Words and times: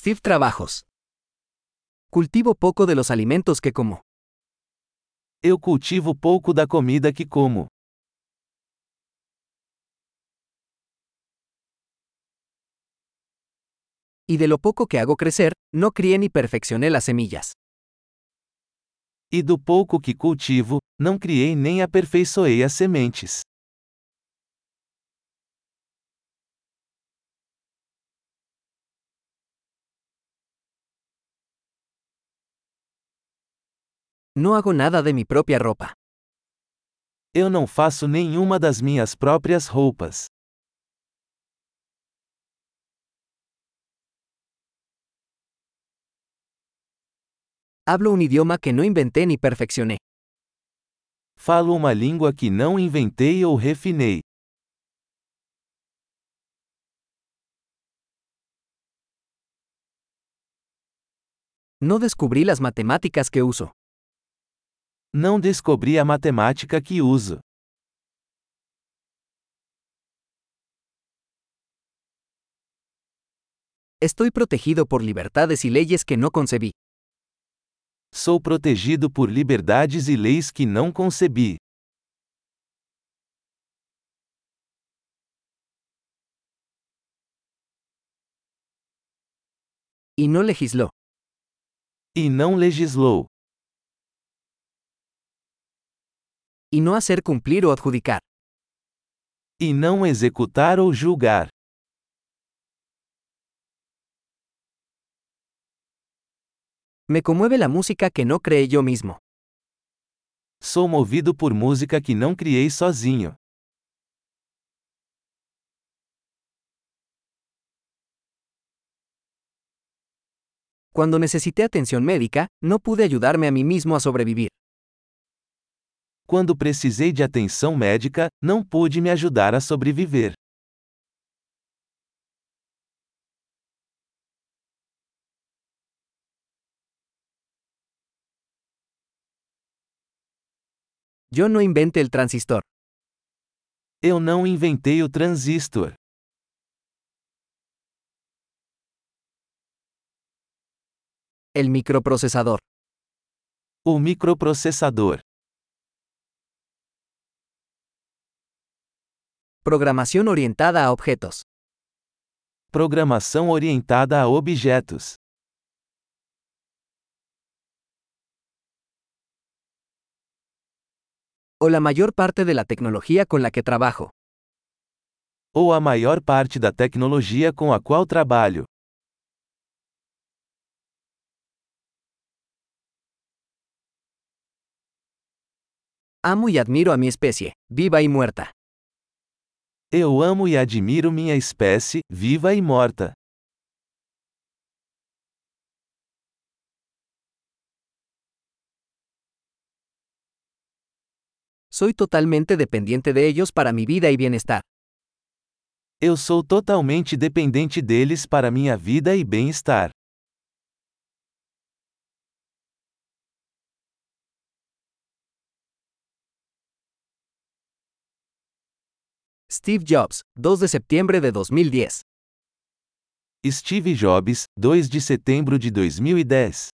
Steve 0.00 0.20
Trabajos. 0.22 0.86
Cultivo 2.10 2.54
poco 2.54 2.86
de 2.86 2.94
los 2.94 3.10
alimentos 3.10 3.60
que 3.60 3.70
como. 3.70 4.00
Eu 5.42 5.58
cultivo 5.58 6.14
pouco 6.14 6.54
da 6.54 6.66
comida 6.66 7.12
que 7.12 7.26
como. 7.28 7.68
Y 14.26 14.38
de 14.38 14.48
lo 14.48 14.56
poco 14.56 14.86
que 14.86 14.98
hago 14.98 15.18
crecer, 15.18 15.52
no 15.70 15.92
crié 15.92 16.18
ni 16.18 16.30
perfeccioné 16.30 16.88
las 16.88 17.04
semillas. 17.04 17.52
E 19.30 19.42
do 19.42 19.58
pouco 19.58 20.00
que 20.00 20.14
cultivo, 20.14 20.78
não 20.98 21.18
criei 21.18 21.54
nem 21.54 21.82
aperfeiçoei 21.82 22.64
as 22.64 22.72
sementes. 22.72 23.42
No 34.36 34.54
hago 34.54 34.72
nada 34.72 35.02
de 35.02 35.12
mi 35.12 35.24
propia 35.24 35.58
ropa. 35.58 35.92
Eu 37.34 37.50
não 37.50 37.66
faço 37.66 38.06
nenhuma 38.06 38.60
das 38.60 38.80
minhas 38.80 39.16
próprias 39.16 39.66
roupas. 39.66 40.26
Hablo 47.86 48.12
un 48.12 48.20
idioma 48.22 48.58
que 48.58 48.72
no 48.72 48.84
inventé 48.84 49.26
ni 49.26 49.36
perfeccioné. 49.36 49.96
Falo 51.36 51.74
uma 51.74 51.92
língua 51.92 52.32
que 52.32 52.50
não 52.50 52.78
inventei 52.78 53.44
ou 53.44 53.56
refinei. 53.56 54.20
No 61.80 61.98
descubrí 61.98 62.44
las 62.44 62.60
matemáticas 62.60 63.28
que 63.28 63.42
uso. 63.42 63.72
Não 65.12 65.40
descobri 65.40 65.98
a 65.98 66.04
matemática 66.04 66.80
que 66.80 67.02
uso. 67.02 67.40
Estoy 74.00 74.30
protegido 74.30 74.86
por 74.86 75.02
libertades 75.02 75.64
y 75.64 75.70
leyes 75.70 76.04
que 76.04 76.16
no 76.16 76.30
concebí. 76.30 76.70
Sou 78.12 78.40
protegido 78.40 79.10
por 79.10 79.30
liberdades 79.30 80.08
e 80.08 80.16
leis 80.16 80.50
que 80.50 80.64
não 80.64 80.92
concebi. 80.92 81.56
Y 90.16 90.28
no 90.28 90.42
legisló. 90.42 90.88
E 92.16 92.28
não 92.28 92.56
legislou. 92.56 93.29
Y 96.72 96.80
no 96.80 96.94
hacer 96.94 97.20
cumplir 97.20 97.66
o 97.66 97.72
adjudicar. 97.72 98.20
E 99.60 99.74
não 99.74 100.06
executar 100.06 100.78
ou 100.78 100.92
julgar. 100.92 101.48
Me 107.08 107.22
conmueve 107.22 107.58
la 107.58 107.66
música 107.66 108.08
que 108.08 108.24
no 108.24 108.38
creé 108.38 108.68
yo 108.68 108.84
mismo. 108.84 109.18
Sou 110.62 110.86
movido 110.86 111.34
por 111.34 111.52
música 111.52 112.00
que 112.00 112.14
não 112.14 112.36
criei 112.36 112.70
sozinho. 112.70 113.34
Cuando 120.92 121.18
necesité 121.18 121.64
atención 121.64 122.04
médica, 122.04 122.46
no 122.62 122.78
pude 122.78 123.02
ayudarme 123.02 123.48
a 123.48 123.50
mí 123.50 123.64
mismo 123.64 123.96
a 123.96 124.00
sobrevivir. 124.00 124.50
Quando 126.30 126.56
precisei 126.56 127.10
de 127.12 127.24
atenção 127.24 127.76
médica, 127.76 128.28
não 128.40 128.62
pude 128.62 129.00
me 129.00 129.10
ajudar 129.10 129.52
a 129.52 129.60
sobreviver. 129.60 130.32
Yo 141.34 141.48
no 141.48 141.60
inventé 141.60 141.98
el 141.98 142.08
transistor. 142.08 142.60
Eu 144.00 144.20
não 144.20 144.46
inventei 144.46 145.02
o 145.02 145.08
transistor. 145.08 145.94
El 151.52 151.68
microprocesador. 151.70 152.60
O 153.84 153.98
microprocessador. 153.98 155.18
Programación 159.62 160.26
orientada 160.28 160.86
a 160.86 160.90
objetos. 160.90 161.42
Programação 162.72 163.50
orientada 163.50 164.22
a 164.22 164.26
objetos. 164.26 165.16
O 171.60 171.68
la 171.68 171.80
mayor 171.80 172.14
parte 172.14 172.46
de 172.46 172.54
la 172.54 172.64
tecnología 172.64 173.26
con 173.26 173.42
la 173.42 173.50
que 173.50 173.62
trabajo. 173.62 174.08
Ou 175.54 175.74
a 175.74 175.80
maior 175.80 176.22
parte 176.22 176.58
da 176.58 176.72
tecnologia 176.72 177.52
com 177.52 177.74
a 177.74 177.80
qual 177.82 178.06
trabalho. 178.06 178.64
Amo 186.24 186.48
y 186.48 186.56
admiro 186.56 186.92
a 186.92 186.96
mi 186.96 187.08
especie, 187.08 187.52
viva 187.68 188.00
y 188.00 188.08
muerta. 188.08 188.52
Eu 189.92 190.22
amo 190.22 190.46
e 190.46 190.56
admiro 190.56 191.10
minha 191.10 191.34
espécie, 191.34 191.98
viva 192.08 192.54
e 192.54 192.62
morta. 192.62 193.12
Soy 201.68 201.92
totalmente 201.92 202.56
dependiente 202.56 203.12
de 203.12 203.20
ellos 203.26 203.50
para 203.50 203.72
mi 203.72 203.84
vida 203.84 204.12
y 204.12 204.16
bienestar. 204.16 204.60
Eu 206.00 206.16
sou 206.16 206.44
totalmente 206.44 207.16
dependente 207.16 207.82
deles 207.82 208.26
para 208.26 208.48
minha 208.48 208.76
vida 208.76 209.16
e 209.16 209.24
bem-estar. 209.24 209.90
Steve 219.52 219.84
Jobs, 219.84 220.20
2 220.36 220.60
de 220.60 220.68
septiembre 220.68 221.20
de 221.20 221.32
2010. 221.32 222.02
Steve 223.44 223.96
Jobs, 223.96 224.44
2 224.56 224.88
de 224.88 225.00
setembro 225.00 225.58
de 225.58 225.72
2010. 225.72 226.68